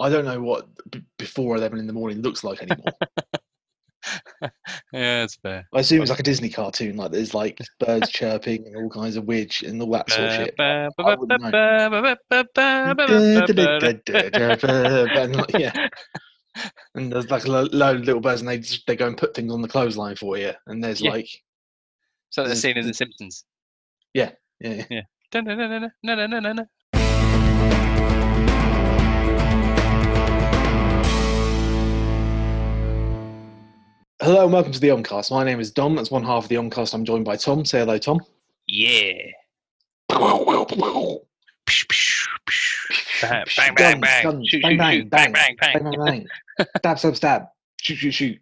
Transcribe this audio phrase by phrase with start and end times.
[0.00, 2.92] I don't know what b- before eleven in the morning looks like anymore.
[4.42, 4.50] yeah,
[5.20, 5.66] that's fair.
[5.74, 9.16] I assume it's like a Disney cartoon, like there's like birds chirping and all kinds
[9.16, 10.54] of sh- and all that sort of shit.
[10.58, 10.92] And,
[15.36, 15.88] like, yeah,
[16.94, 19.34] and there's like a lo- load of little birds, and they they go and put
[19.34, 21.10] things on the clothesline for you, and there's Yeah.
[21.10, 21.28] like
[22.30, 23.44] So the There's- scene in The Simpsons.
[24.14, 24.84] yeah, yeah.
[25.30, 26.66] Dun, dun, dun, dun, dun, dun, dun, dun, dun.
[34.20, 35.30] Hello and welcome to the Omcast.
[35.30, 35.96] My name is Dom.
[35.96, 36.92] That's one half of the Omcast.
[36.92, 37.64] I'm joined by Tom.
[37.64, 38.20] Say hello, Tom.
[38.66, 39.12] Yeah.
[40.10, 40.44] Guns,
[43.22, 44.22] Bang, bang, bang, bang.
[44.22, 45.10] guns, Shoot, bang, shoot, bang, shoot.
[45.10, 45.90] Bang, bang, bang, bang.
[46.04, 46.26] bang,
[46.58, 46.66] bang.
[46.78, 47.42] stab, stab, stab.
[47.80, 48.38] Shoot, shoot, shoot.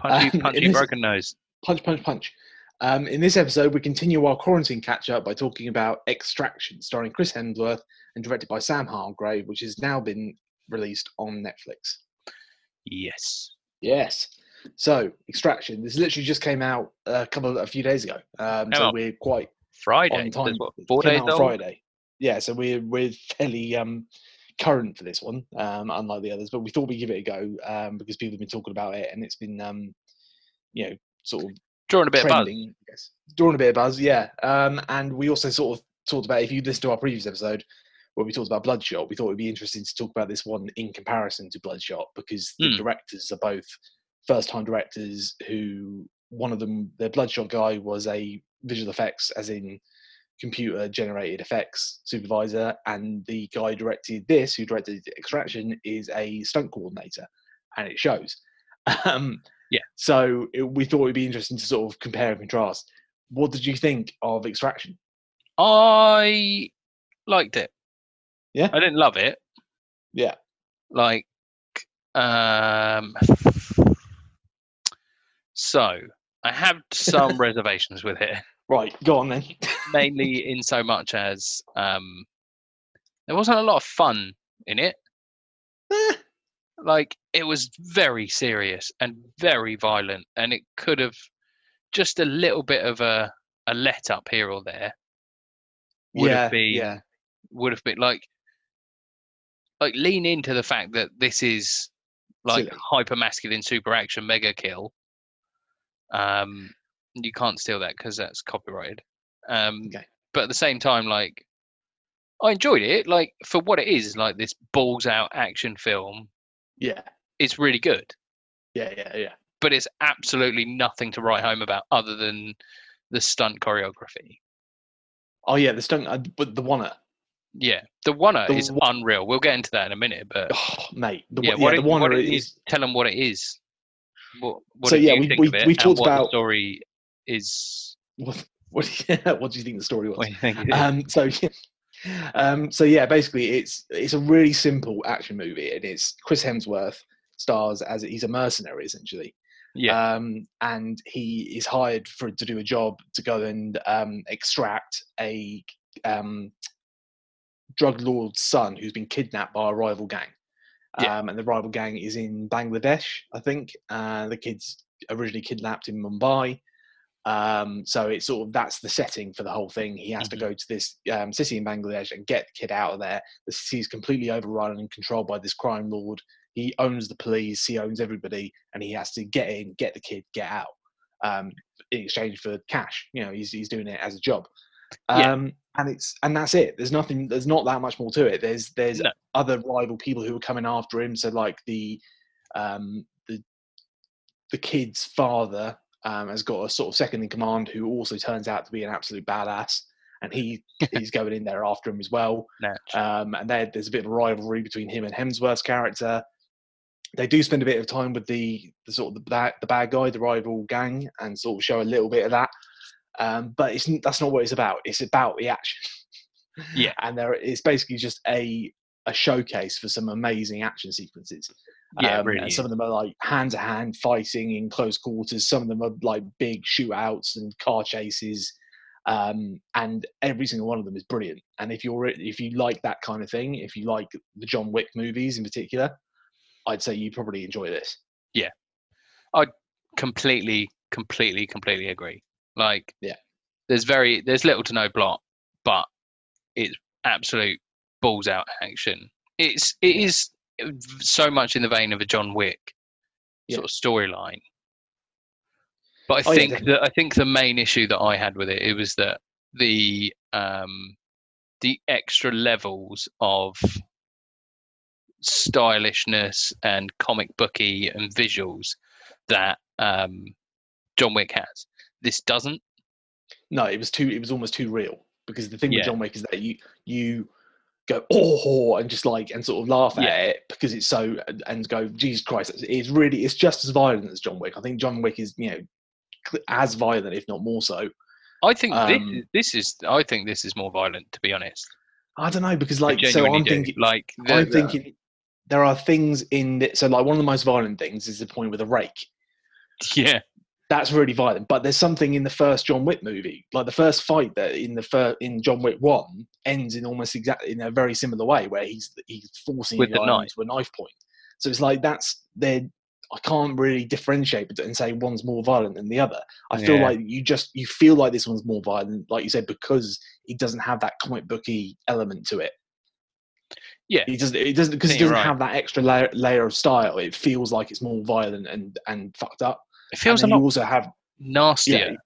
[0.00, 1.34] Punchy, Um, in punchy, this- broken nose.
[1.64, 2.32] Punch, punch, punch.
[2.80, 7.12] Um, in this episode, we continue our quarantine catch up by talking about Extraction, starring
[7.12, 7.80] Chris Hemsworth
[8.16, 10.34] and directed by Sam Hargrave, which has now been
[10.68, 11.98] released on Netflix.
[12.84, 13.52] Yes.
[13.82, 14.28] Yes.
[14.76, 15.82] So, Extraction.
[15.82, 18.16] This literally just came out a couple, a few days ago.
[18.38, 19.50] Um, so out we're quite
[19.82, 20.14] Friday.
[20.14, 20.54] on time.
[20.56, 21.38] What, four days out on old?
[21.40, 21.82] Friday.
[22.20, 24.06] Yeah, so we're we're fairly um,
[24.60, 26.50] current for this one, um, unlike the others.
[26.50, 28.94] But we thought we'd give it a go um, because people have been talking about
[28.94, 29.92] it, and it's been um,
[30.72, 31.50] you know sort of
[31.88, 32.44] Drawing a bit of buzz.
[32.44, 32.70] trending.
[32.70, 33.10] I guess.
[33.36, 34.28] Drawing a bit of buzz, yeah.
[34.42, 37.64] Um, and we also sort of talked about if you listen to our previous episode
[38.14, 40.68] where we talked about Bloodshot, we thought it'd be interesting to talk about this one
[40.76, 42.76] in comparison to Bloodshot because the Hmm.
[42.76, 43.64] directors are both
[44.26, 49.78] first-time directors who one of them, their Bloodshot guy, was a visual effects, as in
[50.40, 56.42] computer generated effects supervisor, and the guy who directed this, who directed Extraction, is a
[56.42, 57.26] stunt coordinator,
[57.76, 58.36] and it shows.
[59.04, 59.80] Um, Yeah.
[59.96, 62.90] So it, we thought it'd be interesting to sort of compare and contrast.
[63.30, 64.98] What did you think of Extraction?
[65.58, 66.70] I
[67.26, 67.70] liked it.
[68.54, 68.68] Yeah?
[68.72, 69.38] I didn't love it.
[70.12, 70.34] Yeah.
[70.90, 71.26] Like,
[72.14, 73.14] um,
[75.54, 75.98] so
[76.44, 78.36] I have some reservations with it,
[78.68, 79.44] Right, go on then.
[79.92, 82.24] mainly in so much as um,
[83.26, 84.32] there wasn't a lot of fun
[84.66, 84.96] in it.
[85.92, 86.14] Eh,
[86.78, 91.16] Like, it was very serious and very violent, and it could have
[91.92, 93.32] just a little bit of a
[93.68, 94.92] a let up here or there
[96.14, 96.98] would yeah, have been yeah,
[97.52, 98.26] would have been like
[99.82, 101.90] like lean into the fact that this is
[102.44, 104.92] like hyper masculine super action mega kill.
[106.12, 106.70] Um
[107.14, 109.00] you can't steal that because that's copyrighted.
[109.48, 110.06] Um Okay.
[110.32, 111.44] but at the same time like
[112.42, 113.06] i enjoyed it.
[113.06, 116.28] Like for what it is like this balls out action film
[116.78, 117.02] yeah,
[117.38, 118.12] it's really good.
[118.74, 119.32] Yeah, yeah, yeah.
[119.60, 122.54] but it's absolutely nothing to write home about other than
[123.12, 124.38] the stunt choreography.
[125.46, 126.90] Oh yeah, the stunt, uh, but the one,
[127.54, 130.84] yeah the one The is unreal we'll get into that in a minute but oh,
[130.92, 132.44] mate, the, yeah, what yeah, it, the one what it is.
[132.44, 133.58] is, tell them what it is.
[134.40, 136.80] What, what So, yeah, we- we- we talked about- story
[137.26, 137.96] is.
[138.16, 138.86] What, what,
[139.38, 140.16] what do you think the story was?
[140.18, 140.72] What do you think?
[140.72, 145.84] Um so yeah, um so yeah basically it's it's a really simple action movie and
[145.84, 146.96] it's chris hemsworth
[147.36, 149.34] stars as he's a mercenary essentially
[149.74, 154.22] yeah, um and he is hired for to do a job to go and um
[154.28, 155.64] extract a
[156.04, 156.50] um
[157.76, 160.28] drug lord's son who's been kidnapped by a rival gang
[160.98, 161.18] Yeah.
[161.18, 165.88] um and the rival gang is in bangladesh i think uh the kids originally kidnapped
[165.88, 166.58] in mumbai
[167.24, 169.96] um, so it's sort of that's the setting for the whole thing.
[169.96, 170.30] He has Mhm.
[170.30, 173.20] to go to this um, city in Bangladesh and get the kid out of there.
[173.46, 176.20] The city is completely overrun and controlled by this crime lord.
[176.54, 177.64] He owns the police.
[177.64, 180.66] He owns everybody, and he has to get in, get the kid, get out,
[181.24, 181.52] um,
[181.92, 183.08] in exchange for cash.
[183.12, 184.44] You know, he's he's doing it as a job.
[185.08, 185.32] Yeah.
[185.32, 186.76] Um, and it's and that's it.
[186.76, 187.28] There's nothing.
[187.28, 188.40] There's not that much more to it.
[188.40, 189.10] There's there's No.
[189.34, 191.16] other rival people who are coming after him.
[191.16, 191.98] So like the
[192.54, 193.42] um, the
[194.50, 198.48] the kid's father um, has got a sort of second in command who also turns
[198.48, 199.80] out to be an absolute badass,
[200.20, 200.62] and he
[200.92, 202.46] he's going in there after him as well.
[202.94, 206.22] Um, and there, there's a bit of a rivalry between him and Hemsworth's character.
[207.16, 209.66] They do spend a bit of time with the, the sort of the bad, the
[209.66, 212.48] bad guy, the rival gang, and sort of show a little bit of that.
[213.18, 214.78] Um, but it's that's not what it's about.
[214.84, 215.78] It's about the action.
[216.74, 216.92] Yeah.
[217.02, 218.72] and there it's basically just a
[219.06, 221.50] a showcase for some amazing action sequences.
[222.00, 222.38] yeah, Um, really.
[222.38, 225.48] and some of them are like hand to hand fighting in close quarters.
[225.48, 228.52] Some of them are like big shootouts and car chases.
[229.06, 231.40] Um, and every single one of them is brilliant.
[231.58, 234.06] And if you're if you like that kind of thing, if you like
[234.36, 235.90] the John Wick movies in particular,
[236.68, 237.98] I'd say you probably enjoy this.
[238.32, 238.50] Yeah,
[239.34, 239.46] I
[239.96, 242.22] completely, completely, completely agree.
[242.56, 243.16] Like, Yeah.
[243.68, 245.20] there's very there's little to no plot,
[245.64, 245.84] but
[246.56, 247.58] it's absolute
[248.00, 249.08] balls out action
[249.38, 250.30] it's it is
[251.00, 252.74] so much in the vein of a John Wick
[253.48, 253.56] Yeah.
[253.56, 254.40] sort of storyline.
[256.08, 256.72] But I Oh, yeah, think definitely.
[256.72, 259.20] that I think the main issue that I had with it it was that
[259.54, 260.96] the um
[261.60, 263.56] the extra levels of
[265.20, 268.76] stylishness and comic booky and visuals
[269.28, 270.24] that um
[270.96, 271.66] John Wick has.
[272.02, 272.60] This doesn't.
[273.50, 274.08] No, it was too.
[274.10, 275.78] It was almost too real because the thing Yeah.
[275.80, 277.28] with John Wick is that you you
[277.88, 281.42] go oh and just like and sort of laugh at it because it's so and-
[281.48, 284.56] and go Jesus Christ it's, really it's just as violent as John Wick.
[284.56, 285.60] I think John Wick is you know
[286.48, 287.88] as violent if not more so.
[288.44, 291.32] I think this, Um, is- this is I think this is more violent to be
[291.32, 291.66] honest.
[292.18, 293.50] I don't know because like so I'm do.
[293.50, 294.94] thinking like I'm thinking
[295.48, 298.26] there are things in the, so like one of the most violent things is the
[298.26, 299.06] point with a rake.
[299.96, 300.20] yeah
[300.72, 304.04] That's really violent, but there's something in the first John Wick movie, like the first
[304.04, 307.70] fight that in the first in John Wick one ends in almost exactly in a
[307.70, 310.30] very similar way, where he's he's forcing With the guy knife.
[310.38, 310.94] onto a knife point.
[311.40, 312.70] So it's like that's they
[313.12, 316.20] I can't really differentiate and say one's more violent than the other.
[316.50, 316.88] I feel Yeah.
[316.88, 320.38] like you just you feel like this one's more violent, like you said, because it
[320.38, 322.52] doesn't have that comic booky element to it.
[323.90, 324.04] Yeah.
[324.08, 324.36] it doesn't.
[324.36, 325.26] It doesn't because it doesn't right.
[325.26, 326.96] have that extra layer, layer of style.
[326.96, 329.60] It feels like it's more violent and and fucked up.
[329.92, 331.96] It feels a lot you also have nastier.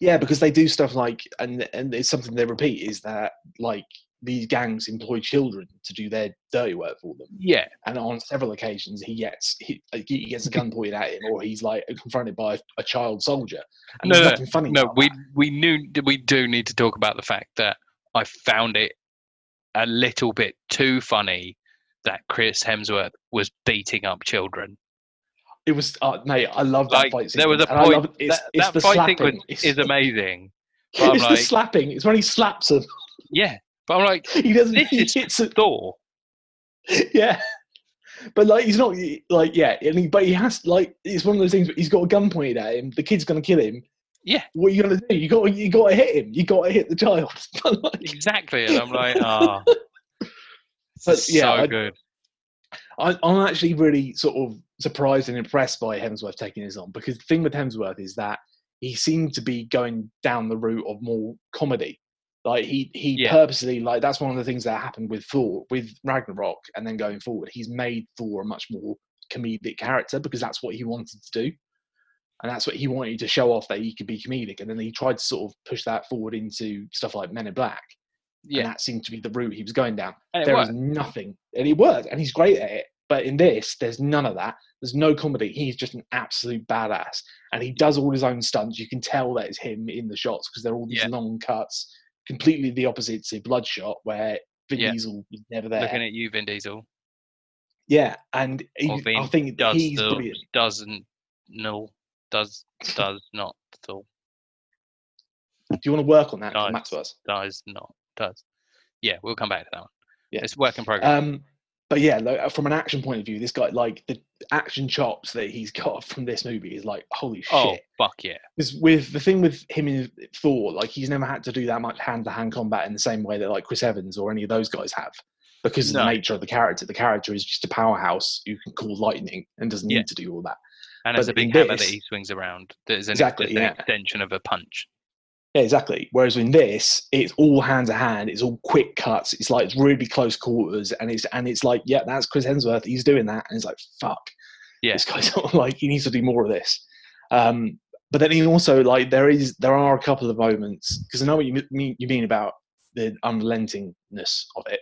[0.00, 3.84] yeah, because they do stuff like, and and it's something they repeat is that like
[4.22, 8.52] these gangs employ children to do their dirty work for them, Yeah, and on several
[8.52, 12.36] occasions he gets he, he gets a gun pointed at him, or he's like confronted
[12.36, 13.62] by a child soldier.
[14.02, 14.70] And No, nothing funny.
[14.70, 15.18] no, we that.
[15.34, 17.76] we knew we do need to talk about the fact that
[18.14, 18.92] I found it
[19.74, 21.56] a little bit too funny
[22.04, 24.76] that Chris Hemsworth was beating up children.
[25.70, 26.48] It was, uh, mate.
[26.52, 27.32] I love that Like fight.
[27.34, 28.16] there was a sequence, and I point love.
[28.18, 29.16] It's, that, it's that the fight slapping.
[29.16, 30.50] sequence It's, is amazing.
[30.94, 31.90] it's the slapping.
[31.92, 32.82] It's when he slaps him.
[33.30, 33.56] Yeah,
[33.86, 34.74] but I'm like He doesn't.
[34.74, 35.54] This He is- hits it.
[35.54, 35.94] Thor.
[37.14, 37.40] Yeah.
[38.34, 38.94] But like he's not
[39.30, 41.68] like yeah, and he, but he has like it's one of those things.
[41.68, 42.90] Where he's got a gun pointed at him.
[42.90, 43.82] The kid's gonna kill him.
[44.24, 44.42] Yeah.
[44.52, 45.16] What are you gonna do?
[45.16, 46.32] You got you got to hit him.
[46.34, 47.30] You got to hit the child.
[47.64, 49.62] Like, Exactly, and I'm like, ah,
[51.06, 51.94] But, yeah, so I- good.
[52.98, 57.18] I, I'm actually really sort of surprised and impressed by Hemsworth taking this on because
[57.18, 58.38] the thing with Hemsworth is that
[58.80, 62.00] he seemed to be going down the route of more comedy.
[62.44, 63.32] Like he he Yeah.
[63.32, 66.96] purposely like that's one of the things that happened with Thor with Ragnarok and then
[66.96, 68.96] going forward he's made Thor a much more
[69.30, 71.52] comedic character because that's what he wanted to do.
[72.42, 74.60] And that's what he wanted to show off that he could be comedic.
[74.60, 77.52] And then he tried to sort of push that forward into stuff like Men in
[77.52, 77.82] Black.
[78.44, 80.14] And Yeah, that seemed to be the route he was going down.
[80.32, 80.72] There worked.
[80.72, 82.86] nothing, and he worked, and he's great at it.
[83.10, 84.54] But in this, there's none of that.
[84.80, 85.52] There's no comedy.
[85.52, 87.22] He's just an absolute badass,
[87.52, 88.78] and he does all his own stunts.
[88.78, 91.08] You can tell that it's him in the shots because they're all these Yeah.
[91.08, 91.94] long cuts,
[92.26, 94.38] completely the opposite to Bloodshot, where
[94.70, 94.92] Vin Yeah.
[94.92, 95.82] Diesel was never there.
[95.82, 96.86] Looking at you, Vin Diesel,
[97.88, 100.38] yeah, and he, I think does he's the brilliant.
[100.52, 101.04] doesn't
[101.48, 101.88] no
[102.30, 102.64] does
[102.94, 104.06] does not at all.
[105.72, 106.52] Do you want to work on that?
[106.52, 106.88] Does.
[106.90, 107.14] To us.
[107.26, 108.44] does not does.
[109.02, 109.88] Yeah, we'll come back to that one.
[110.30, 110.40] Yeah.
[110.44, 111.08] it's work in progress.
[111.10, 111.42] Um,
[111.90, 114.18] but yeah, like, uh, from an action point of view, this guy, like the
[114.52, 117.80] action chops that he's got from this movie, is like holy oh, shit.
[117.82, 118.38] oh fuck yeah!
[118.56, 121.82] Because with the thing with him in Thor, like he's never had to do that
[121.82, 124.68] much hand-to-hand combat in the same way that like Chris Evans or any of those
[124.70, 125.12] guys have,
[125.62, 126.04] because of No.
[126.04, 126.86] the nature of the character.
[126.86, 129.98] The character is just a powerhouse who can call lightning and doesn't Yeah.
[129.98, 130.56] need to do all that.
[131.04, 132.74] And as a big hammer that he swings around.
[132.86, 133.72] There's an, Exactly, there's an yeah.
[133.72, 134.86] extension of a punch.
[135.54, 136.08] Yeah, exactly.
[136.12, 138.30] Whereas in this, it's all hand to hand.
[138.30, 139.32] It's all quick cuts.
[139.32, 142.84] It's like it's really close quarters, and it's and it's like, yeah, that's Chris Hemsworth.
[142.84, 144.22] He's doing that, and it's like, fuck.
[144.82, 144.92] Yeah.
[144.92, 146.86] This guy's like he needs to do more of this.
[147.32, 147.78] Um,
[148.10, 151.26] but then he also like there is there are a couple of moments because I
[151.26, 152.54] know what you mean you mean about
[152.94, 154.80] the unrelentingness of it.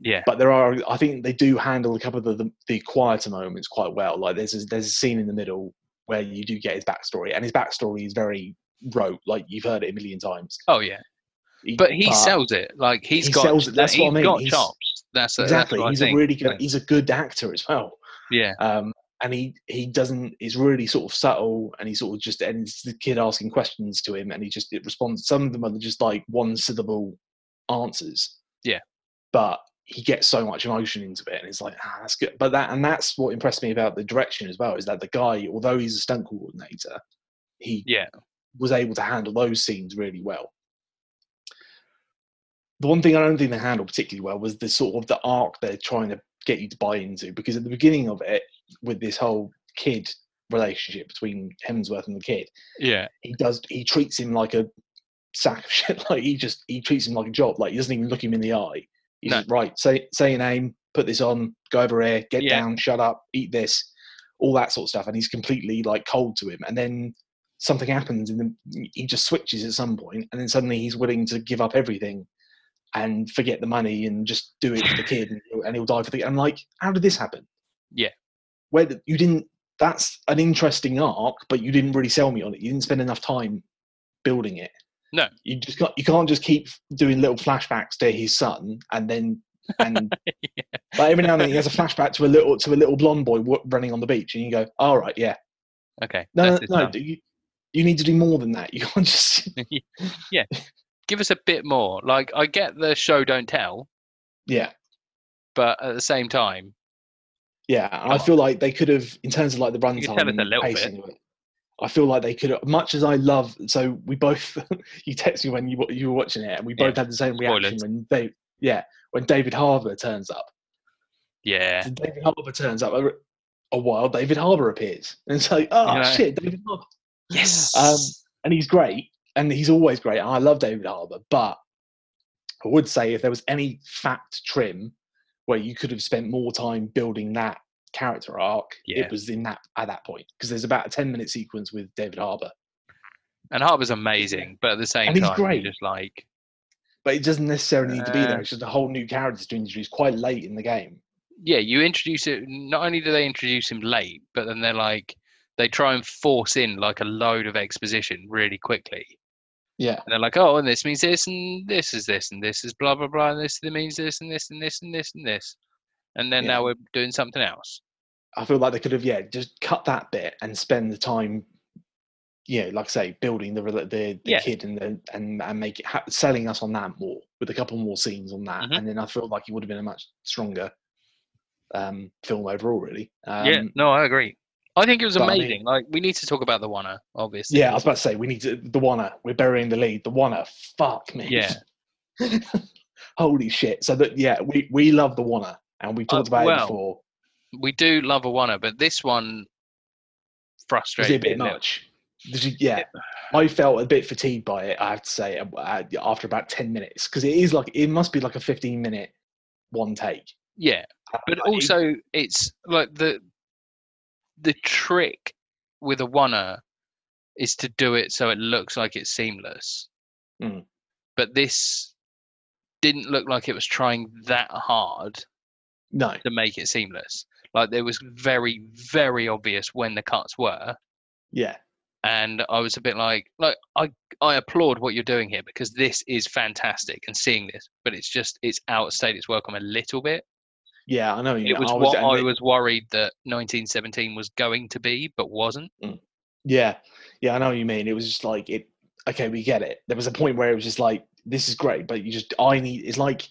[0.00, 2.80] Yeah, But there are I think they do handle a couple of the, the, the
[2.80, 4.18] quieter moments quite well.
[4.18, 5.72] Like there's a, there's a scene in the middle
[6.06, 8.56] where you do get his backstory, and his backstory is very
[8.94, 9.20] rote.
[9.26, 10.56] Like you've heard it a million times.
[10.68, 11.00] oh yeah.
[11.64, 12.72] He- But he sells it.
[12.76, 15.04] Like he's he got sells it, that's he's what I mean, got he's- chops.
[15.14, 15.78] That's a, exactly.
[15.78, 16.18] That's I He's a think.
[16.18, 16.56] really good.
[16.60, 17.92] He's a good actor as well.
[18.32, 20.34] yeah, Um, and he he doesn't.
[20.40, 24.02] He's really sort of subtle, and he sort of just ends the kid asking questions
[24.02, 25.26] to him, and he just it responds.
[25.28, 27.16] Some of them are just like one syllable
[27.70, 28.38] answers.
[28.64, 28.80] Yeah.
[29.32, 32.34] But he gets so much emotion into it, and it's like ah, that's good.
[32.38, 35.08] But that and that's what impressed me about the direction as well is that the
[35.08, 36.98] guy, although he's a stunt coordinator,
[37.58, 38.06] he yeah,
[38.58, 40.52] was able to handle those scenes really well.
[42.80, 45.20] The one thing I don't think they handled particularly well was the sort of the
[45.22, 47.32] arc they're trying to get you to buy into.
[47.32, 48.42] Because at the beginning of it,
[48.82, 50.12] with this whole kid
[50.50, 54.66] relationship between Hemsworth and the kid, yeah, he does he treats him like a
[55.34, 56.04] sack of shit.
[56.10, 57.58] Like he just he treats him like a job.
[57.58, 58.86] Like he doesn't even look him in the eye.
[59.20, 59.38] He's No.
[59.38, 59.78] just, right.
[59.78, 60.74] Say say your name.
[60.94, 61.54] Put this on.
[61.70, 62.24] Go over here.
[62.30, 62.60] Get Yeah.
[62.60, 62.76] down.
[62.76, 63.22] Shut up.
[63.32, 63.92] Eat this.
[64.40, 65.06] All that sort of stuff.
[65.06, 66.60] And he's completely like cold to him.
[66.66, 67.14] And then
[67.64, 68.56] something happens, and then
[68.92, 72.26] he just switches at some point, and then suddenly he's willing to give up everything
[72.94, 75.84] and forget the money and just do it for the kid, and he'll, and he'll
[75.86, 76.24] die for the.
[76.24, 77.46] I'm like, how did this happen?
[77.92, 78.10] Yeah.
[78.70, 79.46] Where the- you didn't.
[79.80, 82.60] That's an interesting arc, but you didn't really sell me on it.
[82.60, 83.62] You didn't spend enough time
[84.22, 84.70] building it.
[85.12, 85.26] No.
[85.44, 85.94] you just got.
[85.96, 89.42] You can't just keep doing little flashbacks to his son, and then
[89.80, 90.14] and
[90.96, 92.96] but every now and then he has a flashback to a little to a little
[92.96, 95.36] blonde boy running on the beach, and you go, "All right, yeah,
[96.02, 96.26] Okay.
[96.34, 97.16] no, no, no you,
[97.74, 98.72] you need to do more than that.
[98.72, 99.48] You can't just
[100.32, 100.44] yeah.
[101.06, 102.00] Give us a bit more.
[102.02, 103.88] Like I get the show don't tell,
[104.46, 104.70] yeah,
[105.54, 106.72] but at the same time,
[107.68, 110.04] yeah." and I feel like they could have, in terms of like the You runtime
[110.04, 111.18] tell us a and little bit.
[111.82, 113.54] I feel like they could, have much as I love.
[113.66, 114.56] So we both,
[115.04, 117.16] you text me when you you were watching it, and we Yeah, both had the
[117.16, 117.82] same reaction spoilers.
[117.82, 120.46] when they, yeah, when David Harbour turns up.
[121.42, 121.82] yeah.
[121.82, 122.94] So David Harbour turns up.
[122.94, 123.10] A,
[123.72, 126.02] a while David Harbour appears, and it's like, oh Yeah.
[126.04, 126.84] shit, David Harbour.
[127.30, 127.74] Yes.
[127.76, 127.96] Um,
[128.44, 130.18] and he's great, and he's always great.
[130.18, 131.58] And I love David Harbour, but
[132.64, 134.92] I would say if there was any fat trim
[135.46, 137.58] where you could have spent more time building that
[137.92, 139.04] character arc, Yeah.
[139.04, 141.94] it was in that at that point because there's about a ten minute sequence with
[141.94, 142.50] David Harbour,
[143.50, 145.64] and Harbour's amazing, but at the same And he's time, you're great.
[145.64, 146.26] just like,
[147.04, 148.36] but it doesn't necessarily need to be there.
[148.38, 148.40] Uh.
[148.40, 151.00] It's just a whole new character to introduce quite late in the game.
[151.42, 152.44] yeah, you introduce it.
[152.46, 155.14] Not only do they introduce him late, but then they're like,
[155.58, 159.06] they try and force in like a load of exposition really quickly.
[159.76, 162.64] Yeah, And they're like, oh, and this means this, and this is this, and this
[162.64, 165.26] is blah blah blah, and this means this, and this, and this, and this, and
[165.26, 165.56] this,
[166.16, 166.52] and then Yeah.
[166.52, 167.80] now we're doing something else.
[168.36, 171.44] I feel like they could have yeah just cut that bit and spend the time.
[172.46, 174.40] Yeah, like I say, building the the, the Yeah.
[174.40, 177.54] kid and the and and make it ha- selling us on that more with a
[177.54, 178.78] couple more scenes on that, Mhm.
[178.78, 180.70] and then I feel like it would have been a much stronger
[181.74, 182.78] um, film overall.
[182.80, 184.36] Really, um, yeah, no, I agree.
[184.76, 185.64] I think it was but I mean- amazing.
[185.64, 187.60] like, we need to talk about the oneer, obviously.
[187.60, 187.70] yeah.
[187.70, 189.12] I was about to say we need to the oneer.
[189.24, 190.02] We're burying the lead.
[190.04, 190.46] The oneer.
[190.78, 191.28] Fuck me.
[191.30, 191.52] Yeah.
[193.16, 193.84] Holy shit!
[193.84, 197.00] So that yeah, we we love the oneer, and we've talked Uh, about it before.
[197.60, 199.44] we do love a oneer, but this one
[200.68, 201.88] frustrated it a bit much?
[202.24, 202.82] You, yeah,
[203.34, 204.78] I felt a bit fatigued by it.
[204.80, 208.12] I have to say, uh, after about ten minutes, because it is like it must
[208.12, 209.10] be like a fifteen minute
[209.70, 210.32] one take.
[210.56, 210.84] Yeah,
[211.26, 213.20] but also it's like the
[214.40, 215.34] the trick
[215.80, 216.58] with a oneer
[217.36, 219.88] is to do it so it looks like it's seamless.
[220.42, 220.64] Mm.
[221.16, 221.94] But this
[222.82, 225.18] didn't look like it was trying that hard
[225.92, 227.26] no, to make it seamless.
[227.54, 228.62] Like there was very,
[228.92, 230.74] very obvious when the cuts were,
[231.30, 231.56] yeah,
[232.04, 235.70] and I was a bit like, like I I applaud what you're doing here because
[235.70, 240.02] this is fantastic and seeing this, but it's just it's outstayed its welcome a little
[240.02, 240.24] bit.
[240.86, 241.14] Yeah.
[241.14, 241.36] I know.
[241.36, 245.70] It was I what I was worried that 1917 was going to be, but wasn't.
[245.82, 245.98] Mm.
[246.44, 246.76] Yeah,
[247.20, 247.88] yeah, I know what you mean.
[247.88, 248.68] It was just like it.
[249.08, 249.82] Okay, we get it.
[249.88, 252.34] There was a point where it was just like, this is great, but you just,
[252.38, 252.84] I need.
[252.84, 253.28] It's like,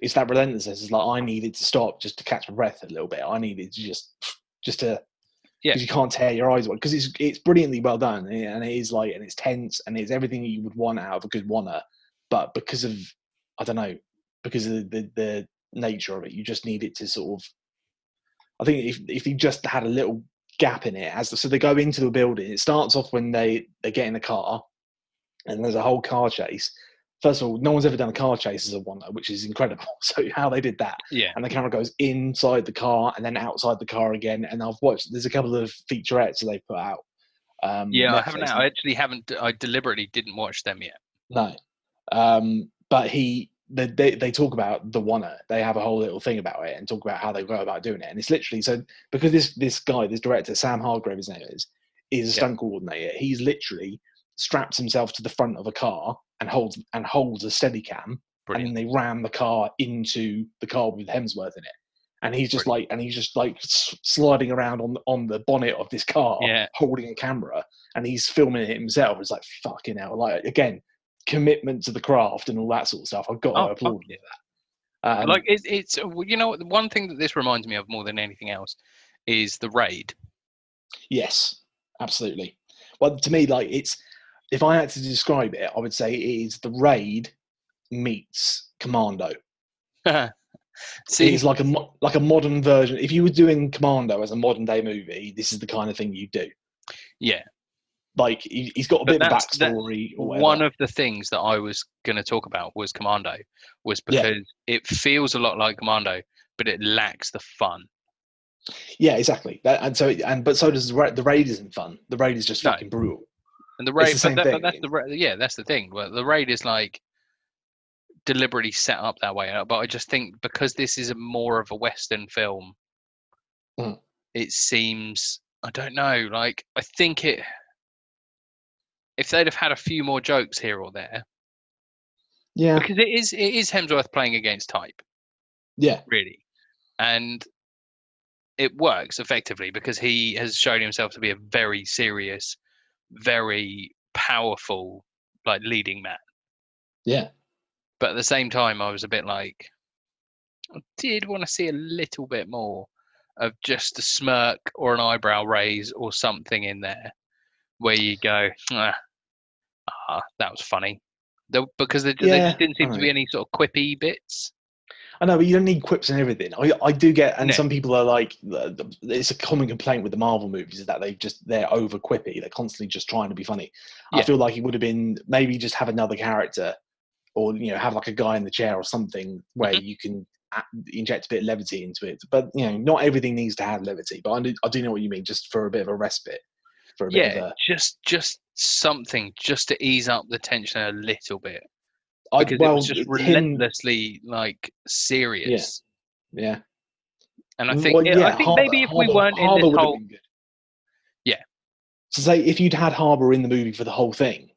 [0.00, 0.82] it's that relentlessness.
[0.82, 3.22] It's like I needed to stop just to catch my breath a little bit.
[3.26, 4.12] I needed to just,
[4.64, 5.02] just to,
[5.62, 5.72] Yeah.
[5.72, 6.76] because you can't tear your eyes away.
[6.76, 9.98] Because it's it's brilliantly well done, eh, and it is like, and it's tense, and
[9.98, 11.82] it's everything you would want out of a good oneer.
[12.30, 12.96] But because of,
[13.58, 13.96] I don't know,
[14.44, 17.46] because of the the, the nature of it, you just need it to sort of.
[18.60, 20.22] I think if if he just had a little
[20.60, 23.66] gap in it as so they go into the building it starts off when they
[23.82, 24.62] they get in the car
[25.46, 26.70] and there's a whole car chase
[27.22, 29.44] first of all no one's ever done a car chase as a one which is
[29.44, 31.32] incredible so how they did that Yeah.
[31.34, 34.78] and the camera goes inside the car and then outside the car again and i've
[34.80, 37.00] watched there's a couple of featurettes that they put out
[37.64, 38.44] um Yeah, I haven't.
[38.44, 39.32] I actually haven't.
[39.40, 40.98] I deliberately didn't watch them yet.
[41.30, 41.56] no
[42.12, 46.20] um but he they, they, they talk about the oneer they have a whole little
[46.20, 48.08] thing about it and talk about how they go about doing it.
[48.10, 51.66] And it's literally so because this this guy this director sam hargrave his name is
[52.10, 52.34] is a Yeah.
[52.36, 53.12] stunt coordinator.
[53.16, 54.00] He's literally
[54.36, 58.20] straps himself to the front of a car and holds and holds a steady cam
[58.48, 61.72] and then they ram the car into the car with hemsworth in it.
[62.22, 65.88] And he's just like and he's just like sliding around on on the bonnet of
[65.88, 66.66] this car Yeah.
[66.74, 69.18] holding a camera and he's filming it himself.
[69.20, 70.18] It's like fucking hell.
[70.18, 70.82] Like again
[71.26, 73.26] commitment to the craft and all that sort of stuff.
[73.30, 74.16] I've got Oh, to applaud yeah.
[75.02, 75.20] that.
[75.20, 77.88] Um, like it's it's uh, you know the one thing that this reminds me of
[77.88, 78.76] more than anything else
[79.26, 80.14] is the raid.
[81.10, 81.62] yes
[82.00, 82.56] absolutely.
[83.00, 83.96] Well to me like it's
[84.52, 87.30] if i had to describe it i would say it is the raid
[87.90, 89.30] meets commando.
[91.08, 92.98] See, it's like a like a modern version.
[92.98, 95.96] If you were doing commando as a modern day movie this is the kind of
[95.96, 96.48] thing you do.
[97.20, 97.42] Yeah,
[98.16, 101.58] like he, he's got a But bit of backstory one of the things that I
[101.58, 103.34] was going to talk about was Commando.
[103.84, 104.22] was Yeah.
[104.22, 106.20] because it feels a lot like Commando,
[106.56, 107.82] but it lacks the fun.
[108.98, 109.60] Yeah, exactly.
[109.64, 111.16] That, and so, and but so does the raid.
[111.16, 111.98] The raid isn't fun.
[112.08, 112.70] The raid is just No.
[112.72, 113.22] fucking brutal.
[113.78, 115.90] And the raid, the but, that, but that's the yeah, that's the thing.
[115.92, 117.00] But the raid is like
[118.24, 119.52] deliberately set up that way.
[119.68, 122.74] But I just think because this is a more of a Western film,
[123.78, 123.98] Mm.
[124.34, 126.28] it seems I don't know.
[126.30, 127.40] Like I think it,
[129.16, 131.24] if they'd have had a few more jokes here or there,
[132.54, 135.00] Yeah, because it is it is Hemsworth playing against type.
[135.76, 136.40] yeah, really.
[136.98, 137.44] And
[138.58, 142.56] it works effectively because he has shown himself to be a very serious,
[143.10, 145.04] very powerful,
[145.44, 146.18] like leading man.
[147.04, 147.28] yeah.
[148.00, 149.68] But at the same time, I was a bit like,
[150.74, 152.86] I did want to see a little bit more
[153.38, 157.10] of just a smirk or an eyebrow raise or something in there
[157.84, 158.94] where you go, ah,
[160.08, 161.00] ah that was funny.
[161.50, 164.52] There, because there, there Yeah, just didn't seem to be any sort of quippy bits.
[165.20, 166.52] I know, but you don't need quips and everything.
[166.58, 167.54] I, I do get, and No.
[167.54, 168.36] some people are like,
[169.02, 172.40] it's a common complaint with the Marvel movies is that they just they're over quippy.
[172.40, 173.70] They're constantly just trying to be funny.
[174.14, 176.74] I feel like it would have been maybe just have another character,
[177.34, 179.84] or you know, have like a guy in the chair or something where Mhm.
[179.84, 180.26] you can
[180.92, 182.22] inject a bit of levity into it.
[182.30, 184.20] But you know, not everything needs to have levity.
[184.24, 185.94] But I do, I do know what you mean, just for a bit of a
[185.94, 186.40] respite,
[186.96, 191.38] for a bit yeah, just just something just to ease up the tension a little
[191.38, 191.62] bit
[192.32, 195.82] I, because well, it was just him- relentlessly like serious.
[196.32, 196.58] yeah.
[197.58, 199.78] And I think well, yeah, I think Harbour- maybe if we weren't Harbour in this
[199.78, 200.00] whole.
[201.24, 201.40] Yeah.
[202.10, 204.50] So say if you'd had Harbour in the movie for the whole thing,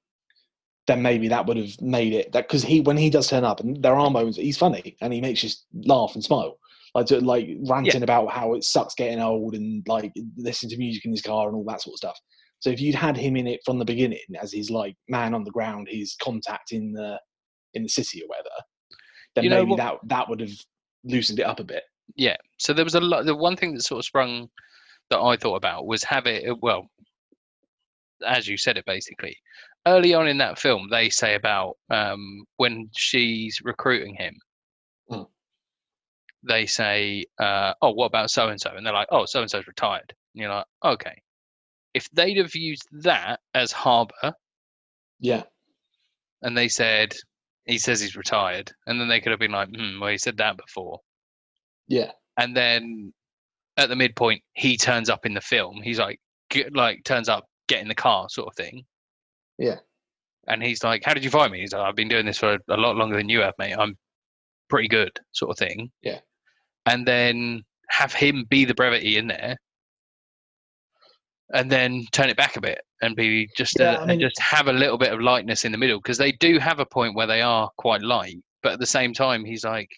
[0.87, 3.59] then maybe that would have made it that because he when he does turn up
[3.59, 5.49] and there are moments he's funny and he makes you
[5.85, 6.57] laugh and smile.
[7.03, 11.21] Like ranting about how it sucks getting old and like listening to music in his
[11.21, 12.19] car and all that sort of stuff.
[12.59, 15.43] So if you'd had him in it from the beginning as his like man on
[15.43, 17.19] the ground, his contact in the
[17.75, 18.49] in the city or whatever,
[19.35, 20.53] then You know maybe what- that that would have
[21.03, 21.83] loosened it up a bit.
[22.15, 22.37] yeah.
[22.57, 23.25] So there was a lot.
[23.25, 24.49] The one thing that sort of sprung
[25.11, 26.43] that I thought about was have it.
[26.61, 26.87] Well,
[28.25, 29.37] as you said it, basically
[29.85, 34.35] early on in that film, they say about um, when she's recruiting him.
[35.11, 35.27] Mm.
[36.47, 39.49] They say, uh, "Oh, what about so and so?" And they're like, "Oh, so and
[39.51, 41.21] so's retired." And you're like, "Okay."
[41.93, 44.33] If they'd have used that as Harbour,
[45.19, 45.43] Yeah,
[46.41, 47.13] and they said
[47.65, 50.37] he says he's retired, and then they could have been like, hmm, well, he said
[50.37, 51.01] that before.
[51.87, 53.13] yeah, And then
[53.77, 55.81] at the midpoint, he turns up in the film.
[55.81, 58.85] He's like, get, like turns up, get in the car, sort of thing.
[59.57, 59.79] Yeah.
[60.47, 62.57] And he's like, "How did you find me?" He's like, "I've been doing this for
[62.69, 63.75] a lot longer than you have, mate.
[63.77, 63.97] I'm
[64.69, 65.91] pretty good," sort of thing.
[66.01, 66.21] Yeah.
[66.87, 69.57] And then have him be the brevity in there,
[71.53, 74.39] and then turn it back a bit and be just Yeah, a, I and just
[74.39, 77.15] have a little bit of lightness in the middle because they do have a point
[77.15, 79.89] where they are quite light, but at the same time, he's like,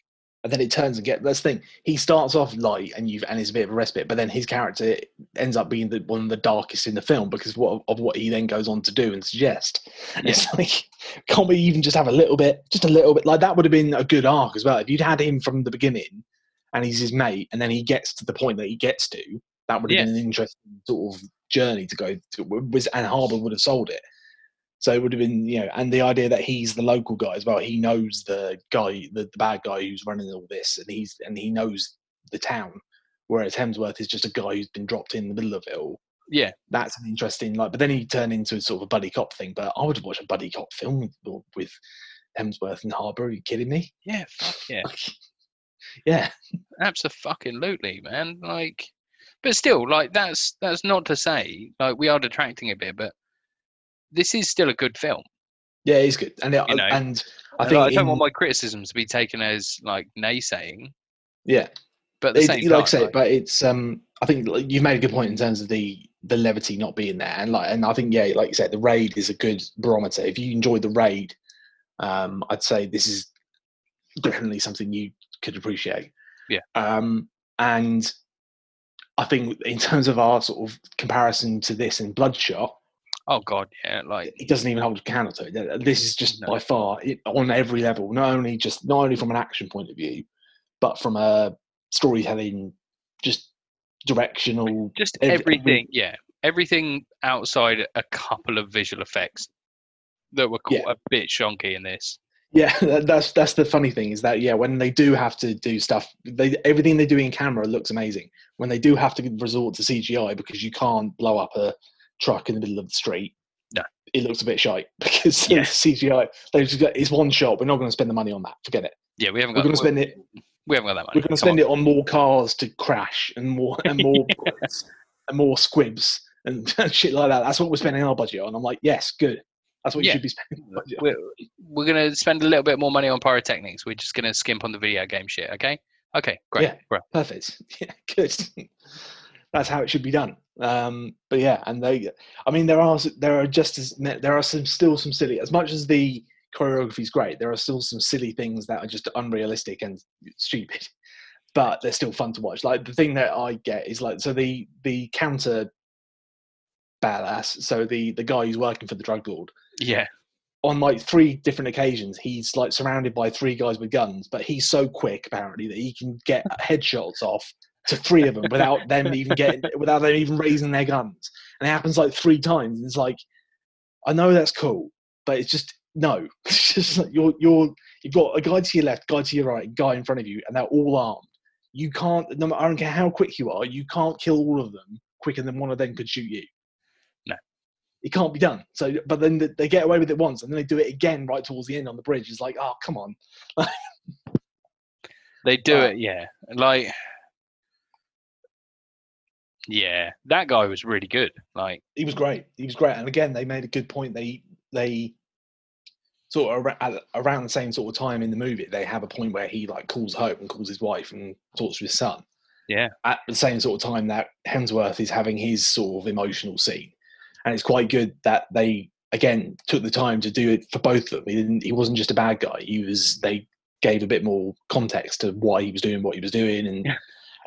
[0.44, 1.62] and then it turns and get that's the thing.
[1.84, 4.30] He starts off light and you've and it's a bit of a respite, but then
[4.30, 4.96] his character
[5.36, 8.16] ends up being the, one of the darkest in the film because what of what
[8.16, 9.90] he then goes on to do and suggest.
[10.16, 10.86] And It's like,
[11.28, 13.26] can't we even just have a little bit, just a little bit?
[13.26, 15.64] Like that would have been a good arc as well if you'd had him from
[15.64, 16.19] the beginning,
[16.74, 19.24] and he's his mate, and then he gets to the point that he gets to.
[19.68, 20.06] That would have Yeah.
[20.06, 23.90] been an interesting sort of journey to go to, was and Harbour would have sold
[23.90, 24.02] it.
[24.82, 27.36] So it would have been, you know, and the idea that he's the local guy
[27.36, 27.58] as well.
[27.58, 31.38] He knows the guy, the, the bad guy who's running all this, and he's and
[31.38, 31.98] he knows
[32.32, 32.74] the town.
[33.28, 36.00] Whereas Hemsworth is just a guy who's been dropped in the middle of it all.
[36.32, 37.72] "Yeah, That's an interesting, like.
[37.72, 39.54] But then he turned into a sort of a buddy cop thing.
[39.56, 41.72] But I would watch a buddy cop film with, with
[42.40, 43.26] Hemsworth and Harbour.
[43.26, 43.92] Are you kidding me?
[44.06, 44.84] yeah, fuck yeah."
[46.06, 46.30] yeah,
[46.82, 48.40] absolutely man.
[48.42, 48.86] Like
[49.44, 53.14] but still like that's that's not to say like we are detracting a bit but
[54.12, 55.22] this is still a good film.
[55.86, 56.34] Yeah, it's good.
[56.44, 57.24] And it, You know, and
[57.60, 60.92] I think like, I don't in- want my criticisms to be taken as like naysaying.
[61.46, 61.68] Yeah,
[62.22, 64.98] but It- same like time I say, like, but it's um, I think you've made
[64.98, 67.86] a good point in terms of the the levity not being there, and like, and
[67.86, 70.22] I think yeah, like you said, the raid is a good barometer.
[70.22, 71.34] If you enjoyed the raid,
[72.00, 73.28] um, I'd say this is
[74.20, 76.12] definitely something you could appreciate.
[76.50, 76.60] Yeah.
[76.76, 77.30] Um,
[77.60, 78.12] and
[79.18, 82.76] I think in terms of our sort of comparison to this in Bloodshot,
[83.28, 85.84] oh god yeah like it doesn't even hold a candle to it.
[85.86, 86.48] This is just No.
[86.48, 89.90] by far it, on every level, not only just not only from an action point
[89.90, 90.24] of view,
[90.82, 91.56] but from a
[91.92, 92.74] storytelling,
[93.22, 93.52] just
[94.08, 94.92] directional.
[94.98, 99.50] just Ev- every- everything yeah everything outside a couple of visual effects
[100.32, 100.82] that were Yeah.
[100.84, 102.18] quite a bit shonky in this
[102.52, 105.80] Yeah, that's that's the funny thing is that yeah, when they do have to do
[105.80, 108.30] stuff, they everything they do in camera looks amazing.
[108.58, 111.74] When they do have to resort to CGI because you can't blow up a
[112.22, 113.34] truck in the middle of the street,
[113.76, 113.84] No.
[114.14, 115.60] it looks a bit shite because Yeah.
[115.64, 116.28] CGI.
[116.54, 117.60] They just got, it's one shot.
[117.60, 118.56] We're not going to spend the money on that.
[118.66, 118.94] Forget it.
[119.18, 120.18] Yeah, we haven't We're going to spend it.
[120.68, 121.12] we haven't got that money.
[121.16, 124.86] We're going to spend it on more cars to crash and more and more bullets
[125.28, 127.44] and more squibs and shit like that.
[127.44, 128.56] That's what we're spending our budget on.
[128.56, 129.42] I'm like, yes, good.
[129.84, 130.66] That's what you should be spending.
[131.00, 131.16] We're,
[131.58, 133.86] we're going to spend a little bit more money on pyrotechnics.
[133.86, 135.50] We're just going to skimp on the video game shit.
[135.52, 135.80] Okay.
[136.16, 136.40] Okay.
[136.52, 136.64] Great.
[136.64, 136.76] Yeah.
[136.90, 137.02] Right.
[137.14, 137.62] Perfect.
[137.80, 138.36] Yeah, good.
[139.54, 140.36] That's how it should be done.
[140.60, 142.10] Um, but yeah, and they,
[142.46, 145.52] I mean, there are there are just as there are some still some silly as
[145.52, 146.24] much as the
[146.56, 147.40] choreography is great.
[147.40, 150.04] There are still some silly things that are just unrealistic and
[150.38, 150.86] stupid,
[151.56, 152.64] but they're still fun to watch.
[152.64, 155.72] Like the thing that I get is like so the the counter
[157.04, 157.64] badass.
[157.64, 160.06] So the the guy who's working for the drug lord Yeah.
[160.64, 164.70] on like three different occasions, he's like surrounded by three guys with guns, but he's
[164.70, 167.52] so quick apparently that he can get headshots off
[167.88, 171.32] to three of them without them even getting, without them even raising their guns.
[171.60, 172.80] And it happens like three times.
[172.80, 173.18] And it's like,
[174.06, 174.90] I know that's cool,
[175.26, 176.28] but it's just no.
[176.46, 179.48] It's just like you're you're you've got a guy to your left, guy to your
[179.48, 181.28] right, guy in front of you, and they're all armed.
[181.74, 182.26] You can't.
[182.38, 185.42] No I don't care how quick you are, you can't kill all of them quicker
[185.42, 186.44] than one of them could shoot you.
[188.02, 188.64] It can't be done.
[188.74, 191.26] So, but then they get away with it once, and then they do it again
[191.26, 192.30] right towards the end on the bridge.
[192.30, 193.16] It's like, oh, come on.
[195.46, 195.98] They do it.
[195.98, 196.26] Yeah.
[196.54, 196.92] Like.
[199.68, 201.32] Yeah, that guy was really good.
[201.54, 202.46] Like, He was great.
[202.58, 202.98] He was great.
[202.98, 204.14] And again, they made a good point.
[204.14, 205.14] They they
[206.30, 209.34] sort of around the same sort of time in the movie, they have a point
[209.34, 212.24] where he like calls home and calls his wife and talks to his son.
[212.68, 212.90] Yeah.
[213.04, 216.92] At the same sort of time that Hemsworth is having his sort of emotional scene,
[217.46, 221.04] and it's quite good that they again took the time to do it for both
[221.06, 221.24] of them.
[221.28, 221.64] He didn't.
[221.64, 222.60] He wasn't just a bad guy.
[222.62, 223.20] He was.
[223.22, 223.48] They
[223.82, 226.86] gave a bit more context to why he was doing what he was doing and.
[226.86, 226.98] Yeah.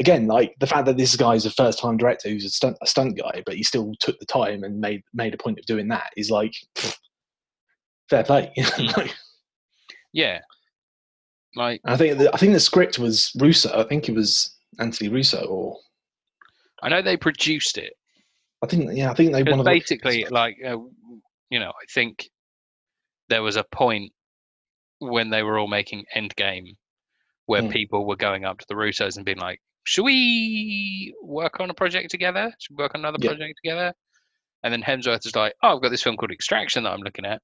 [0.00, 2.86] Again, like the fact that this guy is a first-time director who's a stunt, a
[2.86, 5.86] stunt guy, but he still took the time and made made a point of doing
[5.88, 6.96] that is like pfft,
[8.08, 8.50] fair play.
[8.58, 8.96] Mm.
[8.96, 9.14] Like,
[10.14, 10.40] yeah,
[11.54, 13.78] like I think the, I think the script was Russo.
[13.78, 15.78] I think it was Anthony Russo, or
[16.82, 17.94] I know they produced it.
[18.62, 20.76] I think yeah, I think they one of the- basically, like, uh,
[21.50, 22.30] you know, I think
[23.28, 24.12] there was a point
[24.98, 26.76] when they were all making Endgame
[27.46, 27.72] where Mm.
[27.72, 31.74] people were going up to the Russos and being like, "Should we work on a
[31.74, 32.54] project together?
[32.60, 33.30] Should we work on another Yeah.
[33.30, 33.94] project together?"
[34.62, 37.24] And then Hemsworth is like, "Oh, I've got this film called Extraction that I'm looking
[37.24, 37.42] at,"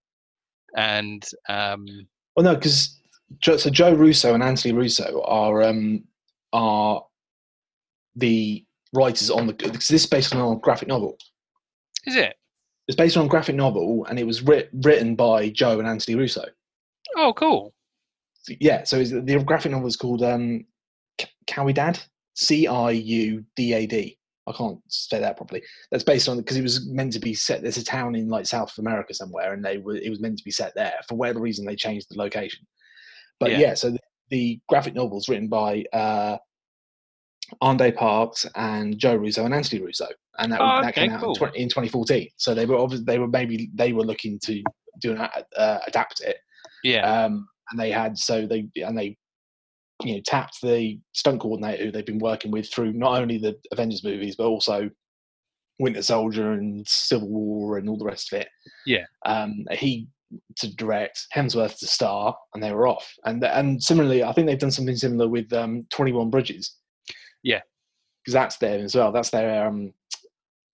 [0.76, 2.96] and um, Well, no, because
[3.42, 6.06] so Joe Russo and Anthony Russo are um,
[6.52, 7.04] are
[8.14, 11.16] the writers on the because this is based on a graphic novel.
[12.06, 12.36] is it?
[12.86, 16.14] It's based on a graphic novel, and it was writ, written by Joe and Anthony
[16.16, 16.44] Russo.
[17.16, 17.74] Oh, cool.
[18.42, 20.64] So, yeah, so the graphic novel is called um,
[21.18, 22.00] K- Cowie Dad,
[22.34, 24.16] C I U D A D.
[24.46, 25.62] I can't say that properly.
[25.90, 27.60] That's based on because it was meant to be set.
[27.60, 30.44] There's a town in like South America somewhere, and they were it was meant to
[30.44, 30.94] be set there.
[31.06, 32.66] For whatever reason, they changed the location.
[33.38, 33.58] But Yeah.
[33.58, 33.98] yeah, so the,
[34.30, 36.38] the graphic novel is written by uh,
[37.62, 40.06] Ande Parks and Joe Russo and Anthony Russo,
[40.38, 41.30] and that, Oh, that came out cool.
[41.32, 42.28] in, 20, in 2014.
[42.36, 44.62] So they were obviously they were maybe they were looking to
[45.00, 45.18] do an
[45.56, 46.36] uh, adapt it
[46.84, 47.02] Yeah.
[47.24, 49.16] um, and they had so they and they
[50.02, 53.56] you know tapped the stunt coordinator who they've been working with through not only the
[53.72, 54.90] Avengers movies but also
[55.80, 58.48] Winter Soldier and Civil War and all the rest of it.
[58.86, 59.04] Yeah.
[59.26, 60.08] um, he
[60.56, 63.10] to direct, Hemsworth to star, and they were off.
[63.24, 66.76] And and similarly, I think they've done something similar with um, Twenty One Bridges.
[67.42, 67.60] Yeah.
[68.24, 69.12] because that's there as well.
[69.12, 69.92] That's their um,